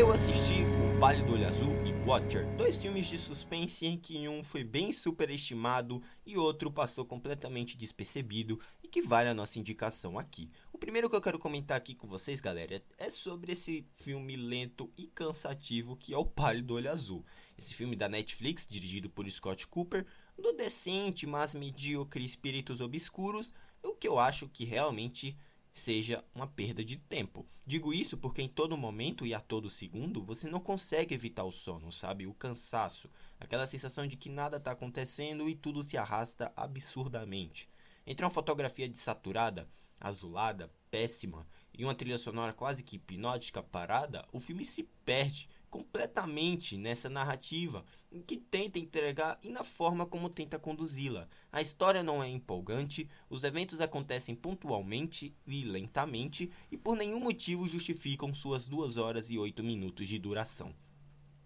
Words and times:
Eu 0.00 0.10
assisti 0.10 0.62
O 0.62 0.98
Vale 0.98 1.22
do 1.24 1.34
Olho 1.34 1.46
Azul 1.46 1.74
e 1.84 1.92
Watcher, 2.08 2.46
dois 2.56 2.80
filmes 2.80 3.06
de 3.06 3.18
suspense 3.18 3.84
em 3.84 3.98
que 3.98 4.26
um 4.26 4.42
foi 4.42 4.64
bem 4.64 4.92
superestimado 4.92 6.02
e 6.24 6.38
outro 6.38 6.72
passou 6.72 7.04
completamente 7.04 7.76
despercebido 7.76 8.58
e 8.82 8.88
que 8.88 9.02
vale 9.02 9.28
a 9.28 9.34
nossa 9.34 9.58
indicação 9.58 10.18
aqui. 10.18 10.50
O 10.72 10.78
primeiro 10.78 11.10
que 11.10 11.14
eu 11.14 11.20
quero 11.20 11.38
comentar 11.38 11.76
aqui 11.76 11.94
com 11.94 12.08
vocês, 12.08 12.40
galera, 12.40 12.82
é 12.96 13.10
sobre 13.10 13.52
esse 13.52 13.86
filme 13.94 14.36
lento 14.36 14.90
e 14.96 15.06
cansativo 15.06 15.94
que 15.94 16.14
é 16.14 16.16
O 16.16 16.24
Palho 16.24 16.62
do 16.62 16.76
Olho 16.76 16.90
Azul. 16.90 17.22
Esse 17.58 17.74
filme 17.74 17.94
da 17.94 18.08
Netflix, 18.08 18.66
dirigido 18.66 19.10
por 19.10 19.30
Scott 19.30 19.66
Cooper, 19.66 20.06
do 20.34 20.54
decente, 20.54 21.26
mas 21.26 21.54
medíocre 21.54 22.24
Espíritos 22.24 22.80
Obscuros, 22.80 23.52
o 23.82 23.94
que 23.94 24.08
eu 24.08 24.18
acho 24.18 24.48
que 24.48 24.64
realmente 24.64 25.36
seja 25.72 26.24
uma 26.34 26.46
perda 26.46 26.84
de 26.84 26.96
tempo. 26.96 27.46
Digo 27.66 27.92
isso 27.92 28.16
porque 28.16 28.42
em 28.42 28.48
todo 28.48 28.76
momento 28.76 29.26
e 29.26 29.32
a 29.32 29.40
todo 29.40 29.70
segundo 29.70 30.22
você 30.22 30.48
não 30.48 30.60
consegue 30.60 31.14
evitar 31.14 31.44
o 31.44 31.52
sono, 31.52 31.92
sabe? 31.92 32.26
O 32.26 32.34
cansaço, 32.34 33.10
aquela 33.38 33.66
sensação 33.66 34.06
de 34.06 34.16
que 34.16 34.28
nada 34.28 34.56
está 34.56 34.72
acontecendo 34.72 35.48
e 35.48 35.54
tudo 35.54 35.82
se 35.82 35.96
arrasta 35.96 36.52
absurdamente. 36.56 37.68
Entre 38.06 38.24
uma 38.24 38.30
fotografia 38.30 38.88
desaturada, 38.88 39.68
azulada, 40.00 40.72
péssima 40.90 41.46
e 41.72 41.84
uma 41.84 41.94
trilha 41.94 42.18
sonora 42.18 42.52
quase 42.52 42.82
que 42.82 42.96
hipnótica 42.96 43.62
parada, 43.62 44.26
o 44.32 44.40
filme 44.40 44.64
se 44.64 44.82
perde 45.04 45.48
completamente 45.70 46.76
nessa 46.76 47.08
narrativa 47.08 47.84
que 48.26 48.36
tenta 48.36 48.78
entregar 48.78 49.38
e 49.40 49.48
na 49.50 49.62
forma 49.62 50.04
como 50.04 50.28
tenta 50.28 50.58
conduzi-la. 50.58 51.28
A 51.52 51.62
história 51.62 52.02
não 52.02 52.22
é 52.22 52.28
empolgante, 52.28 53.08
os 53.28 53.44
eventos 53.44 53.80
acontecem 53.80 54.34
pontualmente 54.34 55.34
e 55.46 55.64
lentamente 55.64 56.50
e 56.70 56.76
por 56.76 56.96
nenhum 56.96 57.20
motivo 57.20 57.68
justificam 57.68 58.34
suas 58.34 58.66
2 58.66 58.96
horas 58.96 59.30
e 59.30 59.38
8 59.38 59.62
minutos 59.62 60.08
de 60.08 60.18
duração. 60.18 60.74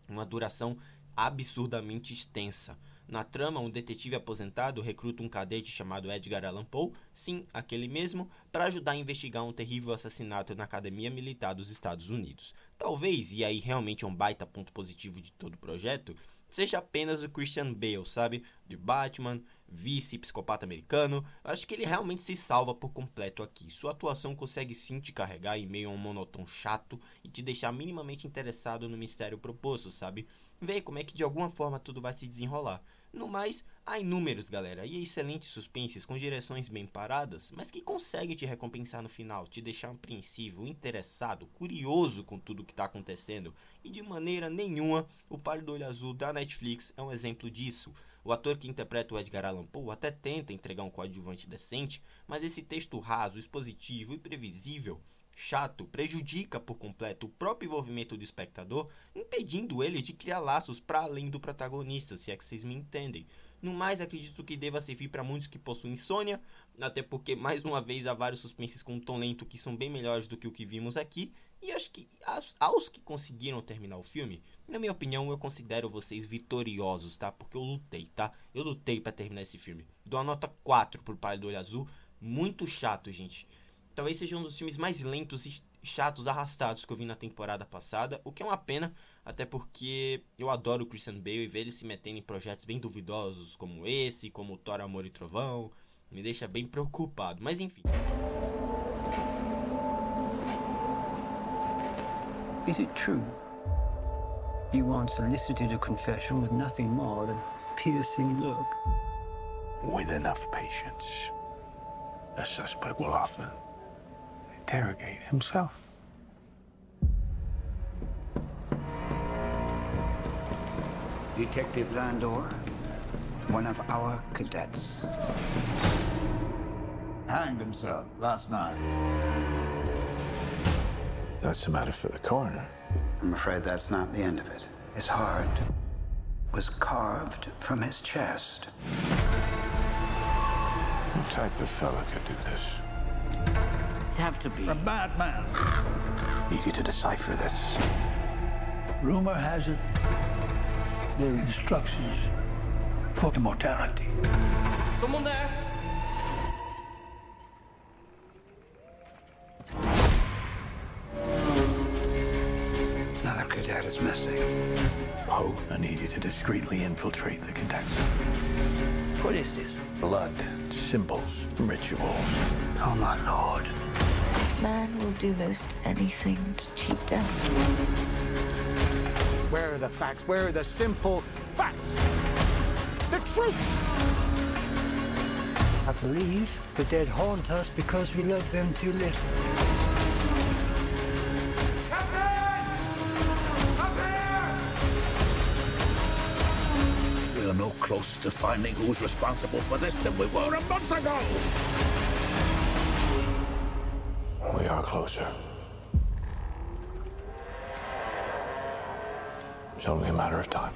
Uma 0.09 0.25
duração 0.25 0.79
absurdamente 1.15 2.13
extensa. 2.13 2.79
Na 3.07 3.23
trama, 3.23 3.61
um 3.61 3.69
detetive 3.69 4.17
aposentado 4.17 4.81
recruta 4.81 5.23
um 5.23 5.29
cadete 5.29 5.71
chamado 5.71 6.11
Edgar 6.11 6.45
Allan 6.45 6.65
Poe, 6.65 6.93
sim, 7.13 7.47
aquele 7.53 7.87
mesmo, 7.87 8.31
para 8.51 8.65
ajudar 8.65 8.93
a 8.93 8.97
investigar 8.97 9.45
um 9.45 9.53
terrível 9.53 9.93
assassinato 9.93 10.55
na 10.55 10.65
Academia 10.65 11.11
Militar 11.11 11.55
dos 11.55 11.71
Estados 11.71 12.09
Unidos. 12.09 12.55
Talvez, 12.79 13.31
e 13.33 13.45
aí 13.45 13.59
realmente 13.59 14.05
é 14.05 14.09
um 14.09 14.15
baita 14.15 14.47
ponto 14.47 14.73
positivo 14.73 15.21
de 15.21 15.31
todo 15.33 15.55
o 15.55 15.59
projeto, 15.59 16.17
seja 16.49 16.79
apenas 16.79 17.23
o 17.23 17.29
Christian 17.29 17.75
Bale, 17.75 18.07
sabe? 18.07 18.43
De 18.67 18.77
Batman, 18.77 19.43
vice, 19.75 20.19
psicopata 20.19 20.65
americano. 20.65 21.25
Acho 21.43 21.67
que 21.67 21.75
ele 21.75 21.85
realmente 21.85 22.23
se 22.23 22.37
salva 22.37 22.75
por 22.75 22.91
completo 22.93 23.43
aqui. 23.43 23.71
Sua 23.71 23.91
atuação 23.91 24.35
consegue 24.35 24.73
sim 24.73 25.01
te 25.01 25.13
carregar 25.13 25.59
em 25.59 25.67
meio 25.67 25.91
a 25.91 25.93
um 25.93 25.97
monotão 25.97 26.47
chato 26.47 27.01
e 27.23 27.29
te 27.29 27.43
deixar 27.43 27.73
minimamente 27.73 28.27
interessado 28.27 28.89
no 28.89 28.97
mistério 28.97 29.37
proposto, 29.37 29.91
sabe? 29.91 30.27
Ver 30.61 30.83
como 30.83 30.99
é 30.99 31.05
que 31.05 31.15
de 31.15 31.23
alguma 31.23 31.51
forma 31.51 31.79
tudo 31.79 32.01
vai 32.01 32.17
se 32.17 32.27
desenrolar. 32.27 32.83
No 33.15 33.29
mais, 33.29 33.65
há 33.87 34.01
inúmeros, 34.01 34.51
galera, 34.51 34.85
e 34.85 35.01
excelentes 35.01 35.49
suspenses 35.51 36.05
com 36.05 36.19
direções 36.19 36.69
bem 36.69 36.85
paradas, 36.85 37.53
mas 37.53 37.71
que 37.71 37.81
conseguem 37.81 38.35
te 38.35 38.45
recompensar 38.45 39.05
no 39.05 39.09
final, 39.09 39.47
te 39.47 39.63
deixar 39.63 39.93
apreensivo, 39.93 40.67
interessado, 40.67 41.47
curioso 41.55 42.25
com 42.25 42.41
tudo 42.41 42.65
que 42.65 42.73
está 42.73 42.87
acontecendo. 42.87 43.55
E 43.85 43.89
de 43.89 44.03
maneira 44.03 44.51
nenhuma, 44.51 45.07
o 45.29 45.39
Palho 45.39 45.65
do 45.65 45.75
Olho 45.75 45.87
Azul 45.87 46.13
da 46.13 46.33
Netflix 46.33 46.93
é 46.97 47.03
um 47.03 47.13
exemplo 47.13 47.49
disso. 47.49 47.95
O 48.25 48.33
ator 48.33 48.59
que 48.59 48.69
interpreta 48.69 49.15
o 49.15 49.19
Edgar 49.19 49.45
Allan 49.45 49.65
Poe 49.65 49.93
até 49.93 50.11
tenta 50.11 50.53
entregar 50.53 50.83
um 50.83 50.91
coadjuvante 50.91 51.49
decente, 51.49 52.03
mas 52.27 52.43
esse 52.43 52.65
texto 52.65 52.99
raso, 52.99 53.39
expositivo 53.39 54.13
e 54.13 54.19
previsível 54.19 55.01
chato 55.35 55.85
prejudica 55.87 56.61
por 56.61 56.77
completo 56.77 57.27
o 57.27 57.31
próprio 57.31 57.69
envolvimento 57.69 58.17
do 58.17 58.25
espectador, 58.25 58.89
impedindo 59.15 59.83
ele 59.83 60.01
de 60.01 60.13
criar 60.13 60.41
laços 60.41 60.81
para 60.81 61.01
além 61.01 61.31
do 61.31 61.41
protagonista, 61.41 62.17
se 62.17 62.31
é 62.31 62.37
que 62.37 62.45
vocês 62.45 62.65
me 62.65 62.75
entendem. 62.75 63.27
No 63.65 63.73
mais, 63.73 64.03
acredito 64.03 64.45
que 64.45 64.59
deva 64.59 64.79
servir 64.79 65.09
para 65.09 65.25
muitos 65.25 65.47
que 65.47 65.59
possuem 65.59 65.95
insônia, 65.95 66.39
até 66.79 67.03
porque, 67.03 67.35
mais 67.35 67.65
uma 67.65 67.81
vez, 67.81 68.07
há 68.07 68.13
vários 68.13 68.41
suspenses 68.41 68.83
com 68.83 69.01
tom 69.01 69.17
lento 69.17 69.47
que 69.47 69.57
são 69.57 69.75
bem 69.75 69.89
melhores 69.89 70.29
do 70.29 70.37
que 70.37 70.47
o 70.47 70.53
que 70.53 70.67
vimos 70.67 70.99
aqui. 70.99 71.33
E 71.63 71.73
acho 71.73 71.91
que 71.91 72.07
aos, 72.27 72.55
aos 72.61 72.89
que 72.91 73.01
conseguiram 73.01 73.63
terminar 73.63 73.97
o 73.97 74.03
filme, 74.03 74.43
na 74.69 74.79
minha 74.79 74.93
opinião, 74.93 75.31
eu 75.31 75.39
considero 75.39 75.89
vocês 75.89 76.27
vitoriosos, 76.27 77.17
tá? 77.17 77.33
Porque 77.33 77.57
eu 77.57 77.63
lutei, 77.63 78.07
tá? 78.15 78.33
Eu 78.53 78.65
lutei 78.65 79.01
para 79.01 79.13
terminar 79.13 79.41
esse 79.41 79.57
filme. 79.57 79.87
Dou 80.05 80.21
a 80.21 80.25
nota 80.25 80.47
4 80.63 81.03
pro 81.03 81.17
Pai 81.17 81.39
do 81.39 81.47
Olho 81.47 81.59
Azul. 81.59 81.89
Muito 82.21 82.67
chato, 82.67 83.11
gente. 83.11 83.49
Talvez 83.95 84.19
seja 84.19 84.37
um 84.37 84.43
dos 84.43 84.59
filmes 84.59 84.77
mais 84.77 85.01
lentos 85.03 85.47
e 85.47 85.63
chatos, 85.83 86.27
arrastados 86.27 86.85
que 86.85 86.93
eu 86.93 86.97
vi 86.97 87.05
na 87.05 87.15
temporada 87.15 87.65
passada, 87.65 88.21
o 88.25 88.33
que 88.33 88.43
é 88.43 88.47
uma 88.47 88.57
pena, 88.57 88.93
até 89.25 89.47
porque 89.47 90.25
eu 90.37 90.51
adoro 90.51 90.83
o 90.83 90.87
Christian 90.87 91.15
Bale 91.21 91.45
e 91.45 91.47
ver 91.47 91.61
ele 91.61 91.73
se 91.73 91.85
metendo 91.85 92.19
em 92.19 92.23
projetos 92.23 92.65
bem 92.65 92.79
duvidosos 92.79 93.55
como 93.55 93.87
esse, 93.87 94.31
como 94.31 94.57
Thor, 94.57 94.81
Amor 94.81 95.07
e 95.07 95.11
Trovão, 95.11 95.71
me 96.11 96.23
deixa 96.23 96.49
bem 96.49 96.67
preocupado, 96.67 97.41
mas 97.43 97.61
enfim. 97.61 97.83
Is 102.67 102.79
it 102.81 102.93
true? 102.95 103.23
You 104.73 104.87
once 104.87 105.15
solicited 105.15 105.73
a 105.73 105.79
confession 105.79 106.41
with 106.41 106.51
nothing 106.51 106.89
more 106.89 107.27
than 107.27 107.37
a 107.37 107.75
piercing 107.77 108.41
look. 108.41 108.67
With 109.85 110.11
enough 110.11 110.41
patience, 110.51 111.31
a 112.37 112.45
suspect 112.45 112.99
will 112.99 113.13
often 113.13 113.51
interrogate 114.67 115.21
himself. 115.29 115.73
Detective 121.37 121.93
Landor, 121.93 122.49
one 123.49 123.67
of 123.67 123.79
our 123.91 124.23
cadets. 124.33 124.89
Hanged 127.29 127.61
himself 127.61 128.07
last 128.19 128.51
night. 128.51 128.77
That's 131.41 131.67
a 131.67 131.71
matter 131.71 131.93
for 131.93 132.09
the 132.09 132.19
coroner. 132.21 132.67
I'm 133.21 133.35
afraid 133.35 133.65
that's 133.65 133.91
not 133.91 134.13
the 134.15 134.21
end 134.23 134.39
of 134.39 134.49
it. 134.49 134.63
His 134.95 135.07
heart 135.07 135.49
was 136.53 136.71
carved 136.71 137.49
from 137.61 137.83
his 137.83 138.01
chest. 138.01 138.67
What 141.13 141.31
type 141.31 141.61
of 141.61 141.69
fella 141.69 142.03
could 142.13 142.25
do 142.25 142.35
this? 142.45 143.74
It'd 144.15 144.25
have 144.25 144.39
to 144.41 144.51
be. 144.51 144.69
A 144.69 144.75
bad 144.75 145.19
man. 145.19 145.45
Need 146.51 146.65
you 146.65 146.73
to 146.73 146.83
decipher 146.83 147.35
this. 147.35 147.77
Rumor 149.03 149.35
has 149.35 149.69
it 149.69 149.79
there 151.19 151.33
are 151.33 151.39
instructions 151.39 152.19
for 153.13 153.33
immortality. 153.35 154.09
Someone 154.99 155.23
there? 155.23 155.51
Another 163.23 163.45
cadet 163.49 163.85
is 163.85 164.01
missing. 164.01 164.37
Poe, 165.27 165.55
I 165.71 165.77
need 165.79 166.01
you 166.01 166.09
to 166.09 166.19
discreetly 166.19 166.83
infiltrate 166.83 167.43
the 167.43 167.53
cadets. 167.53 167.99
What 169.23 169.37
is 169.37 169.53
this? 169.53 169.71
Blood, 170.01 170.33
symbols, 170.71 171.23
rituals. 171.61 172.17
Oh, 172.79 172.97
my 172.99 173.17
lord. 173.25 173.69
Man 174.63 174.99
will 174.99 175.11
do 175.13 175.35
most 175.35 175.77
anything 175.85 176.39
to 176.57 176.67
cheat 176.75 177.07
death. 177.07 177.49
Where 179.51 179.75
are 179.75 179.79
the 179.79 179.89
facts? 179.89 180.27
Where 180.27 180.49
are 180.49 180.53
the 180.53 180.65
simple 180.65 181.23
facts? 181.55 181.79
The 183.11 183.19
truth! 183.33 183.55
I 185.87 185.93
believe 186.01 186.59
the 186.77 186.85
dead 186.85 187.09
haunt 187.09 187.51
us 187.51 187.69
because 187.69 188.15
we 188.17 188.23
love 188.23 188.51
them 188.53 188.73
too 188.73 188.93
little. 188.93 189.23
We're 197.37 197.53
no 197.53 197.71
closer 197.81 198.23
to 198.23 198.31
finding 198.31 198.75
who's 198.77 199.03
responsible 199.03 199.61
for 199.63 199.77
this 199.77 199.95
than 199.97 200.17
we 200.17 200.27
were 200.27 200.55
a 200.55 200.61
month 200.63 200.91
ago. 200.91 201.19
Closer. 204.85 205.27
It's 209.79 209.89
only 209.89 210.11
a 210.11 210.13
matter 210.13 210.39
of 210.39 210.51
time. 210.51 210.75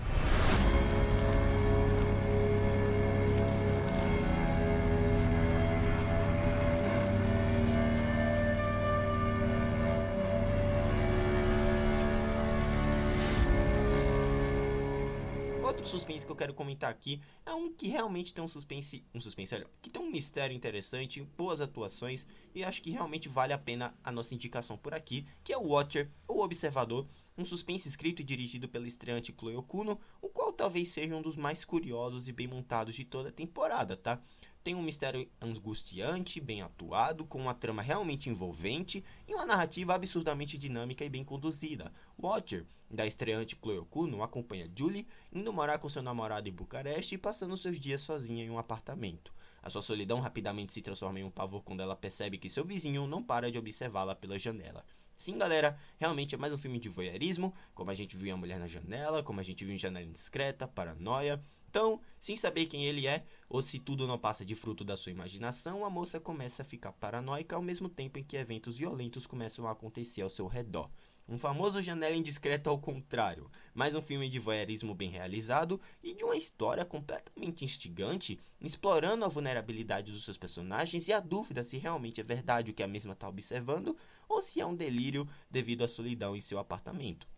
Outro 15.78 15.90
suspense 15.90 16.26
que 16.26 16.32
eu 16.32 16.36
quero 16.36 16.52
comentar 16.52 16.90
aqui 16.90 17.22
é 17.46 17.52
um 17.52 17.72
que 17.72 17.86
realmente 17.86 18.34
tem 18.34 18.42
um 18.42 18.48
suspense, 18.48 19.04
um 19.14 19.20
suspense, 19.20 19.54
olha, 19.54 19.66
que 19.80 19.88
tem 19.88 20.02
um 20.02 20.10
mistério 20.10 20.54
interessante, 20.54 21.22
boas 21.36 21.60
atuações 21.60 22.26
e 22.52 22.64
acho 22.64 22.82
que 22.82 22.90
realmente 22.90 23.28
vale 23.28 23.52
a 23.52 23.58
pena 23.58 23.94
a 24.02 24.10
nossa 24.10 24.34
indicação 24.34 24.76
por 24.76 24.92
aqui, 24.92 25.24
que 25.44 25.52
é 25.52 25.56
o 25.56 25.68
Watcher, 25.68 26.10
o 26.26 26.42
Observador, 26.42 27.06
um 27.36 27.44
suspense 27.44 27.88
escrito 27.88 28.22
e 28.22 28.24
dirigido 28.24 28.68
pela 28.68 28.88
estreante 28.88 29.32
Chloe 29.38 29.54
Okuno, 29.54 30.00
o 30.20 30.28
qual 30.28 30.52
talvez 30.52 30.88
seja 30.88 31.14
um 31.14 31.22
dos 31.22 31.36
mais 31.36 31.64
curiosos 31.64 32.26
e 32.26 32.32
bem 32.32 32.48
montados 32.48 32.96
de 32.96 33.04
toda 33.04 33.28
a 33.28 33.32
temporada, 33.32 33.96
tá? 33.96 34.20
Tem 34.68 34.74
um 34.74 34.82
mistério 34.82 35.26
angustiante, 35.40 36.42
bem 36.42 36.60
atuado, 36.60 37.24
com 37.24 37.40
uma 37.40 37.54
trama 37.54 37.80
realmente 37.80 38.28
envolvente 38.28 39.02
e 39.26 39.32
uma 39.32 39.46
narrativa 39.46 39.94
absurdamente 39.94 40.58
dinâmica 40.58 41.02
e 41.02 41.08
bem 41.08 41.24
conduzida. 41.24 41.90
Watcher, 42.22 42.66
da 42.90 43.06
estreante 43.06 43.56
Chloe 43.58 43.78
Okuno, 43.78 44.22
acompanha 44.22 44.70
Julie 44.76 45.08
indo 45.32 45.54
morar 45.54 45.78
com 45.78 45.88
seu 45.88 46.02
namorado 46.02 46.50
em 46.50 46.52
Bucareste 46.52 47.14
e 47.14 47.18
passando 47.18 47.56
seus 47.56 47.80
dias 47.80 48.02
sozinha 48.02 48.44
em 48.44 48.50
um 48.50 48.58
apartamento. 48.58 49.32
A 49.62 49.70
sua 49.70 49.80
solidão 49.80 50.20
rapidamente 50.20 50.74
se 50.74 50.82
transforma 50.82 51.18
em 51.18 51.24
um 51.24 51.30
pavor 51.30 51.62
quando 51.62 51.80
ela 51.80 51.96
percebe 51.96 52.36
que 52.36 52.50
seu 52.50 52.62
vizinho 52.62 53.06
não 53.06 53.22
para 53.22 53.50
de 53.50 53.56
observá-la 53.56 54.14
pela 54.14 54.38
janela. 54.38 54.84
Sim, 55.20 55.36
galera, 55.36 55.76
realmente 55.98 56.36
é 56.36 56.38
mais 56.38 56.52
um 56.52 56.56
filme 56.56 56.78
de 56.78 56.88
voyeurismo, 56.88 57.52
como 57.74 57.90
a 57.90 57.94
gente 57.94 58.16
viu 58.16 58.28
em 58.28 58.30
A 58.30 58.36
Mulher 58.36 58.60
na 58.60 58.68
Janela, 58.68 59.20
como 59.20 59.40
a 59.40 59.42
gente 59.42 59.64
viu 59.64 59.74
em 59.74 59.76
Janela 59.76 60.06
Indiscreta, 60.06 60.68
Paranoia. 60.68 61.42
Então, 61.68 62.00
sem 62.20 62.36
saber 62.36 62.66
quem 62.66 62.84
ele 62.86 63.04
é, 63.04 63.24
ou 63.48 63.60
se 63.60 63.80
tudo 63.80 64.06
não 64.06 64.16
passa 64.16 64.44
de 64.44 64.54
fruto 64.54 64.84
da 64.84 64.96
sua 64.96 65.10
imaginação, 65.10 65.84
a 65.84 65.90
moça 65.90 66.20
começa 66.20 66.62
a 66.62 66.64
ficar 66.64 66.92
paranoica 66.92 67.56
ao 67.56 67.62
mesmo 67.62 67.88
tempo 67.88 68.16
em 68.16 68.22
que 68.22 68.36
eventos 68.36 68.78
violentos 68.78 69.26
começam 69.26 69.66
a 69.66 69.72
acontecer 69.72 70.22
ao 70.22 70.30
seu 70.30 70.46
redor. 70.46 70.88
Um 71.30 71.36
famoso 71.36 71.82
janela 71.82 72.16
indiscreta 72.16 72.70
ao 72.70 72.78
contrário, 72.78 73.50
mais 73.74 73.94
um 73.94 74.00
filme 74.00 74.30
de 74.30 74.38
voyeurismo 74.38 74.94
bem 74.94 75.10
realizado 75.10 75.78
e 76.02 76.14
de 76.14 76.24
uma 76.24 76.34
história 76.34 76.86
completamente 76.86 77.66
instigante, 77.66 78.40
explorando 78.58 79.26
a 79.26 79.28
vulnerabilidade 79.28 80.10
dos 80.10 80.24
seus 80.24 80.38
personagens 80.38 81.06
e 81.06 81.12
a 81.12 81.20
dúvida 81.20 81.62
se 81.62 81.76
realmente 81.76 82.18
é 82.18 82.24
verdade 82.24 82.70
o 82.70 82.74
que 82.74 82.82
a 82.82 82.88
mesma 82.88 83.12
está 83.12 83.28
observando 83.28 83.94
ou 84.26 84.40
se 84.40 84.58
é 84.58 84.64
um 84.64 84.74
delírio 84.74 85.28
devido 85.50 85.84
à 85.84 85.88
solidão 85.88 86.34
em 86.34 86.40
seu 86.40 86.58
apartamento. 86.58 87.28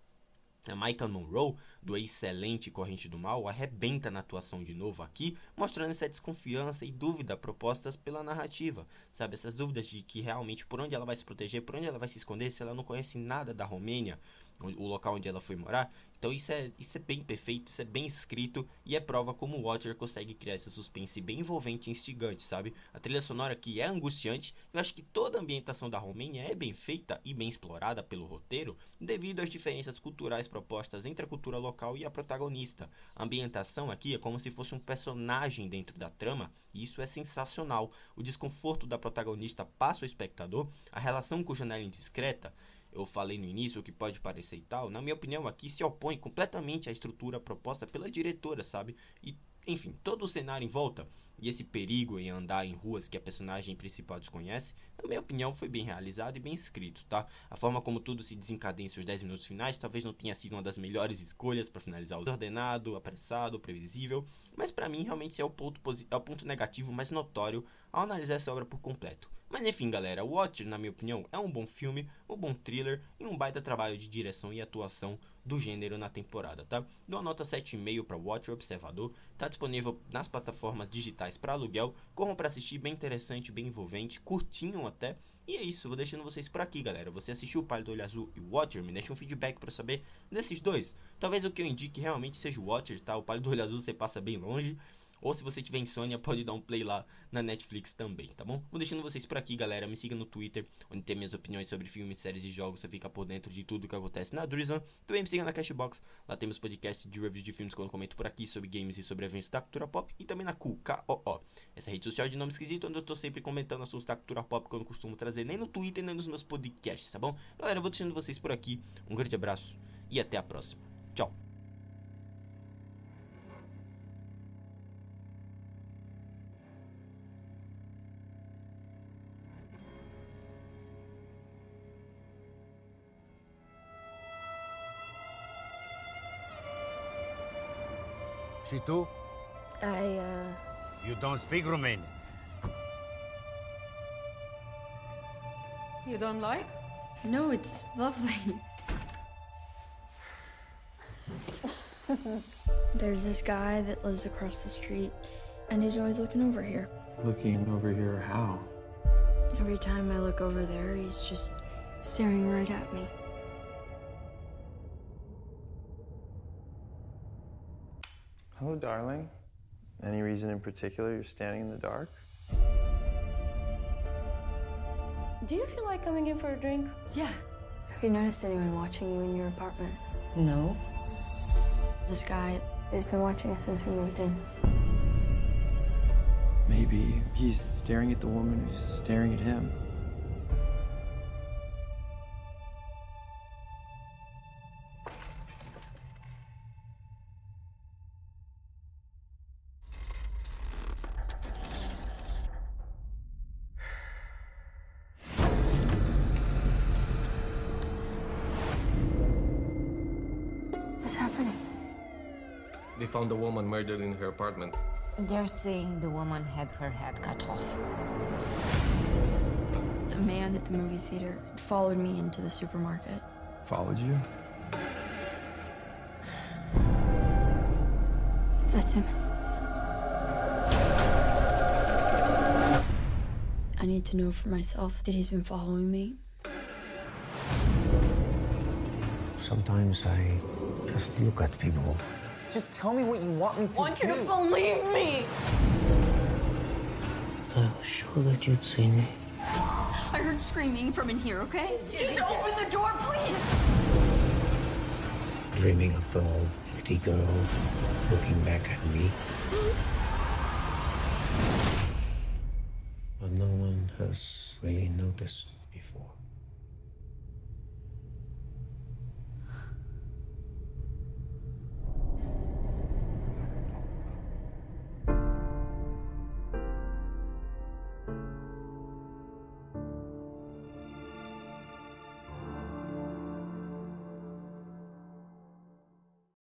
A 0.68 0.76
Michael 0.76 1.10
Monroe, 1.10 1.56
do 1.82 1.96
excelente 1.96 2.70
Corrente 2.70 3.08
do 3.08 3.18
Mal, 3.18 3.48
arrebenta 3.48 4.10
na 4.10 4.20
atuação 4.20 4.62
de 4.62 4.74
novo 4.74 5.02
aqui, 5.02 5.36
mostrando 5.56 5.90
essa 5.90 6.08
desconfiança 6.08 6.84
e 6.84 6.92
dúvida 6.92 7.36
propostas 7.36 7.96
pela 7.96 8.22
narrativa. 8.22 8.86
Sabe, 9.10 9.34
essas 9.34 9.54
dúvidas 9.54 9.86
de 9.86 10.02
que 10.02 10.20
realmente 10.20 10.66
por 10.66 10.80
onde 10.80 10.94
ela 10.94 11.06
vai 11.06 11.16
se 11.16 11.24
proteger, 11.24 11.62
por 11.62 11.76
onde 11.76 11.86
ela 11.86 11.98
vai 11.98 12.08
se 12.08 12.18
esconder, 12.18 12.50
se 12.50 12.62
ela 12.62 12.74
não 12.74 12.84
conhece 12.84 13.16
nada 13.16 13.54
da 13.54 13.64
Romênia, 13.64 14.18
o 14.60 14.86
local 14.86 15.14
onde 15.14 15.28
ela 15.28 15.40
foi 15.40 15.56
morar. 15.56 15.92
Então 16.20 16.30
isso 16.30 16.52
é, 16.52 16.70
isso 16.78 16.98
é 16.98 17.00
bem 17.00 17.24
perfeito, 17.24 17.68
isso 17.68 17.80
é 17.80 17.84
bem 17.84 18.04
escrito 18.04 18.68
e 18.84 18.94
é 18.94 19.00
prova 19.00 19.32
como 19.32 19.56
o 19.56 19.62
Watcher 19.62 19.94
consegue 19.94 20.34
criar 20.34 20.54
esse 20.54 20.70
suspense 20.70 21.18
bem 21.18 21.40
envolvente 21.40 21.88
e 21.88 21.92
instigante, 21.92 22.42
sabe? 22.42 22.74
A 22.92 23.00
trilha 23.00 23.22
sonora 23.22 23.54
aqui 23.54 23.80
é 23.80 23.86
angustiante, 23.86 24.54
eu 24.70 24.78
acho 24.78 24.92
que 24.92 25.00
toda 25.00 25.38
a 25.38 25.40
ambientação 25.40 25.88
da 25.88 25.98
Romênia 25.98 26.42
é 26.42 26.54
bem 26.54 26.74
feita 26.74 27.18
e 27.24 27.32
bem 27.32 27.48
explorada 27.48 28.02
pelo 28.02 28.26
roteiro, 28.26 28.76
devido 29.00 29.40
às 29.40 29.48
diferenças 29.48 29.98
culturais 29.98 30.46
propostas 30.46 31.06
entre 31.06 31.24
a 31.24 31.28
cultura 31.28 31.56
local 31.56 31.96
e 31.96 32.04
a 32.04 32.10
protagonista. 32.10 32.90
A 33.16 33.24
ambientação 33.24 33.90
aqui 33.90 34.14
é 34.14 34.18
como 34.18 34.38
se 34.38 34.50
fosse 34.50 34.74
um 34.74 34.78
personagem 34.78 35.70
dentro 35.70 35.96
da 35.96 36.10
trama, 36.10 36.52
e 36.74 36.82
isso 36.82 37.00
é 37.00 37.06
sensacional. 37.06 37.90
O 38.14 38.22
desconforto 38.22 38.86
da 38.86 38.98
protagonista 38.98 39.64
passa 39.64 40.04
ao 40.04 40.06
espectador, 40.06 40.68
a 40.92 41.00
relação 41.00 41.42
com 41.42 41.54
o 41.54 41.56
janela 41.56 41.82
indiscreta 41.82 42.52
eu 42.92 43.06
falei 43.06 43.38
no 43.38 43.46
início, 43.46 43.80
o 43.80 43.84
que 43.84 43.92
pode 43.92 44.20
parecer 44.20 44.56
e 44.56 44.62
tal, 44.62 44.90
na 44.90 45.00
minha 45.00 45.14
opinião, 45.14 45.46
aqui 45.46 45.68
se 45.68 45.82
opõe 45.84 46.18
completamente 46.18 46.88
à 46.88 46.92
estrutura 46.92 47.40
proposta 47.40 47.86
pela 47.86 48.10
diretora, 48.10 48.62
sabe? 48.62 48.96
E, 49.22 49.36
enfim, 49.72 49.94
todo 50.02 50.24
o 50.24 50.28
cenário 50.28 50.64
em 50.64 50.68
volta 50.68 51.06
e 51.40 51.48
esse 51.48 51.64
perigo 51.64 52.18
em 52.18 52.28
andar 52.30 52.66
em 52.66 52.74
ruas 52.74 53.08
que 53.08 53.16
a 53.16 53.20
personagem 53.20 53.74
principal 53.74 54.20
desconhece, 54.20 54.74
na 55.02 55.08
minha 55.08 55.20
opinião, 55.20 55.54
foi 55.54 55.68
bem 55.68 55.84
realizado 55.84 56.36
e 56.36 56.40
bem 56.40 56.52
escrito, 56.52 57.04
tá? 57.08 57.26
A 57.48 57.56
forma 57.56 57.80
como 57.80 57.98
tudo 57.98 58.22
se 58.22 58.36
desencadeia 58.36 58.84
em 58.84 58.88
seus 58.88 59.06
10 59.06 59.22
minutos 59.22 59.46
finais 59.46 59.78
talvez 59.78 60.04
não 60.04 60.12
tenha 60.12 60.34
sido 60.34 60.52
uma 60.52 60.62
das 60.62 60.76
melhores 60.76 61.20
escolhas 61.20 61.70
para 61.70 61.80
finalizar 61.80 62.18
o 62.18 62.22
desordenado, 62.22 62.94
apressado, 62.94 63.58
previsível, 63.58 64.24
mas 64.54 64.70
para 64.70 64.88
mim 64.88 65.02
realmente 65.02 65.40
é 65.40 65.44
o 65.44 65.50
ponto, 65.50 65.80
é 66.10 66.16
o 66.16 66.20
ponto 66.20 66.46
negativo 66.46 66.92
mais 66.92 67.10
notório 67.10 67.64
ao 67.90 68.02
analisar 68.02 68.34
essa 68.34 68.52
obra 68.52 68.66
por 68.66 68.80
completo. 68.80 69.30
Mas 69.48 69.66
enfim, 69.66 69.90
galera, 69.90 70.24
Watcher, 70.24 70.66
na 70.66 70.78
minha 70.78 70.92
opinião, 70.92 71.26
é 71.32 71.38
um 71.38 71.50
bom 71.50 71.66
filme, 71.66 72.08
um 72.28 72.36
bom 72.36 72.54
thriller 72.54 73.02
e 73.18 73.26
um 73.26 73.36
baita 73.36 73.60
trabalho 73.60 73.98
de 73.98 74.08
direção 74.08 74.52
e 74.52 74.60
atuação 74.60 75.18
do 75.50 75.58
gênero 75.58 75.98
na 75.98 76.08
temporada, 76.08 76.64
tá? 76.64 76.84
Dou 77.08 77.18
uma 77.18 77.24
nota 77.24 77.42
7,5 77.42 78.04
para 78.04 78.16
Watcher 78.16 78.54
Observador, 78.54 79.12
tá 79.36 79.48
disponível 79.48 80.00
nas 80.08 80.28
plataformas 80.28 80.88
digitais 80.88 81.36
para 81.36 81.54
aluguel, 81.54 81.92
corram 82.14 82.36
para 82.36 82.46
assistir, 82.46 82.78
bem 82.78 82.92
interessante, 82.92 83.50
bem 83.50 83.66
envolvente, 83.66 84.20
curtinho 84.20 84.86
até. 84.86 85.16
E 85.48 85.56
é 85.56 85.62
isso, 85.62 85.88
vou 85.88 85.96
deixando 85.96 86.22
vocês 86.22 86.48
por 86.48 86.60
aqui, 86.60 86.80
galera. 86.80 87.10
Você 87.10 87.32
assistiu 87.32 87.62
o 87.62 87.64
Palio 87.64 87.84
do 87.84 87.90
Olho 87.90 88.04
Azul 88.04 88.30
e 88.36 88.40
Watcher? 88.40 88.84
Me 88.84 88.92
deixa 88.92 89.12
um 89.12 89.16
feedback 89.16 89.58
para 89.58 89.72
saber 89.72 90.04
desses 90.30 90.60
dois. 90.60 90.94
Talvez 91.18 91.44
o 91.44 91.50
que 91.50 91.60
eu 91.60 91.66
indique 91.66 92.00
realmente 92.00 92.38
seja 92.38 92.60
o 92.60 92.66
Watcher, 92.66 93.00
tá? 93.00 93.16
O 93.16 93.22
Palio 93.24 93.42
do 93.42 93.50
Olho 93.50 93.64
Azul 93.64 93.80
você 93.80 93.92
passa 93.92 94.20
bem 94.20 94.36
longe. 94.36 94.78
Ou 95.20 95.34
se 95.34 95.42
você 95.42 95.62
tiver 95.62 95.78
insônia, 95.78 96.18
pode 96.18 96.44
dar 96.44 96.52
um 96.52 96.60
play 96.60 96.82
lá 96.82 97.04
na 97.30 97.42
Netflix 97.42 97.92
também, 97.92 98.28
tá 98.28 98.44
bom? 98.44 98.62
Vou 98.70 98.78
deixando 98.78 99.02
vocês 99.02 99.26
por 99.26 99.36
aqui, 99.36 99.56
galera. 99.56 99.86
Me 99.86 99.96
siga 99.96 100.14
no 100.14 100.24
Twitter, 100.24 100.66
onde 100.90 101.02
tem 101.02 101.16
minhas 101.16 101.34
opiniões 101.34 101.68
sobre 101.68 101.88
filmes, 101.88 102.18
séries 102.18 102.44
e 102.44 102.50
jogos. 102.50 102.80
Você 102.80 102.88
fica 102.88 103.08
por 103.08 103.24
dentro 103.24 103.52
de 103.52 103.62
tudo 103.64 103.86
que 103.86 103.94
acontece 103.94 104.34
na 104.34 104.46
Drizan. 104.46 104.82
Também 105.06 105.22
me 105.22 105.28
siga 105.28 105.44
na 105.44 105.52
Cashbox. 105.52 106.02
Lá 106.26 106.36
temos 106.36 106.58
podcasts 106.58 107.10
de 107.10 107.20
reviews 107.20 107.44
de 107.44 107.52
filmes 107.52 107.74
quando 107.74 107.90
comento 107.90 108.16
por 108.16 108.26
aqui 108.26 108.46
sobre 108.46 108.68
games 108.68 108.98
e 108.98 109.02
sobre 109.02 109.26
eventos 109.26 109.48
da 109.50 109.60
cultura 109.60 109.86
pop. 109.86 110.12
E 110.18 110.24
também 110.24 110.44
na 110.44 110.54
Q-K-O-O. 110.54 111.40
Essa 111.76 111.90
rede 111.90 112.04
social 112.04 112.28
de 112.28 112.36
nome 112.36 112.52
esquisito, 112.52 112.86
onde 112.86 112.98
eu 112.98 113.02
tô 113.02 113.14
sempre 113.14 113.40
comentando 113.40 113.82
assuntos 113.82 114.06
da 114.06 114.16
cultura 114.16 114.42
pop 114.42 114.68
que 114.68 114.74
eu 114.74 114.78
não 114.78 114.86
costumo 114.86 115.16
trazer 115.16 115.44
nem 115.44 115.56
no 115.56 115.66
Twitter, 115.66 116.02
nem 116.02 116.14
nos 116.14 116.26
meus 116.26 116.42
podcasts, 116.42 117.12
tá 117.12 117.18
bom? 117.18 117.36
Galera, 117.58 117.78
eu 117.78 117.82
vou 117.82 117.90
deixando 117.90 118.14
vocês 118.14 118.38
por 118.38 118.50
aqui. 118.50 118.80
Um 119.08 119.14
grande 119.14 119.34
abraço 119.34 119.76
e 120.10 120.18
até 120.18 120.36
a 120.36 120.42
próxima. 120.42 120.82
Tchau. 121.14 121.49
Și 138.70 138.78
tu? 138.84 139.08
I, 139.82 140.16
uh... 140.16 141.06
You 141.06 141.16
don't 141.20 141.38
speak 141.38 141.64
Romanian. 141.64 142.06
You 146.06 146.18
don't 146.18 146.40
like? 146.40 146.66
No, 147.24 147.50
it's 147.50 147.82
lovely. 147.96 148.36
There's 152.94 153.22
this 153.22 153.42
guy 153.42 153.82
that 153.82 154.04
lives 154.04 154.26
across 154.26 154.62
the 154.62 154.68
street, 154.68 155.10
and 155.70 155.82
he's 155.82 155.98
always 155.98 156.18
looking 156.18 156.42
over 156.42 156.62
here. 156.62 156.88
Looking 157.24 157.66
over 157.74 157.90
here 157.92 158.24
how? 158.28 158.60
Every 159.58 159.78
time 159.78 160.12
I 160.12 160.18
look 160.18 160.40
over 160.40 160.64
there, 160.64 160.94
he's 160.94 161.22
just 161.22 161.50
staring 162.00 162.48
right 162.48 162.70
at 162.70 162.92
me. 162.94 163.08
Hello, 168.60 168.74
darling. 168.76 169.26
Any 170.02 170.20
reason 170.20 170.50
in 170.50 170.60
particular 170.60 171.14
you're 171.14 171.24
standing 171.24 171.62
in 171.62 171.70
the 171.70 171.78
dark? 171.78 172.10
Do 175.46 175.54
you 175.54 175.64
feel 175.68 175.86
like 175.86 176.04
coming 176.04 176.26
in 176.26 176.38
for 176.38 176.50
a 176.50 176.56
drink? 176.56 176.86
Yeah. 177.14 177.30
Have 177.88 178.04
you 178.04 178.10
noticed 178.10 178.44
anyone 178.44 178.74
watching 178.74 179.14
you 179.14 179.20
in 179.20 179.34
your 179.34 179.48
apartment? 179.48 179.94
No. 180.36 180.76
This 182.06 182.22
guy 182.22 182.60
has 182.90 183.02
been 183.02 183.20
watching 183.20 183.50
us 183.52 183.64
since 183.64 183.82
we 183.86 183.92
moved 183.92 184.18
in. 184.18 184.36
Maybe 186.68 187.22
he's 187.32 187.58
staring 187.58 188.12
at 188.12 188.20
the 188.20 188.28
woman 188.28 188.68
who's 188.70 188.84
staring 188.84 189.32
at 189.32 189.40
him. 189.40 189.72
They 213.00 213.06
found 213.06 213.32
a 213.32 213.34
woman 213.34 213.64
murdered 213.64 214.02
in 214.02 214.12
her 214.12 214.26
apartment. 214.26 214.76
They're 215.20 215.46
saying 215.46 216.00
the 216.00 216.10
woman 216.10 216.44
had 216.44 216.70
her 216.72 216.90
head 216.90 217.22
cut 217.22 217.48
off. 217.48 217.64
A 220.12 220.16
man 220.18 220.54
at 220.54 220.62
the 220.66 220.76
movie 220.76 220.98
theater 220.98 221.38
followed 221.56 221.96
me 221.96 222.18
into 222.18 222.42
the 222.42 222.50
supermarket. 222.50 223.22
Followed 223.64 223.98
you? 223.98 224.20
That's 228.66 228.92
him. 228.92 229.04
I 233.78 233.86
need 233.86 234.04
to 234.04 234.18
know 234.18 234.30
for 234.30 234.50
myself 234.50 235.02
that 235.04 235.14
he's 235.14 235.30
been 235.30 235.42
following 235.42 235.90
me. 235.90 236.16
Sometimes 239.38 240.04
I 240.04 240.38
just 240.92 241.18
look 241.20 241.40
at 241.40 241.58
people. 241.58 241.96
Just 242.52 242.72
tell 242.72 242.92
me 242.92 243.04
what 243.04 243.22
you 243.22 243.30
want 243.30 243.60
me 243.60 243.68
to 243.68 243.72
do. 243.72 243.78
I 243.78 243.82
want 243.82 243.96
do. 243.96 244.08
you 244.08 244.14
to 244.14 244.24
believe 244.24 244.84
me. 244.92 245.24
I 247.54 247.70
was 247.78 247.86
sure 247.86 248.22
that 248.24 248.44
you'd 248.44 248.62
seen 248.62 248.96
me. 248.96 249.06
I 249.40 250.20
heard 250.20 250.40
screaming 250.40 250.92
from 250.92 251.10
in 251.10 251.18
here, 251.18 251.40
okay? 251.42 251.78
Just 251.88 252.20
open 252.22 252.64
the 252.64 252.68
door, 252.68 252.90
please. 252.98 253.36
Dreaming 255.60 255.94
up 255.94 256.14
an 256.16 256.26
old 256.26 256.48
pretty 256.66 256.98
girl 256.98 257.28
looking 258.10 258.40
back 258.40 258.68
at 258.68 258.84
me. 258.92 259.10
But 263.20 263.30
no 263.30 263.46
one 263.46 263.90
has 263.98 264.54
really 264.60 264.88
noticed 264.88 265.50
before. 265.72 266.10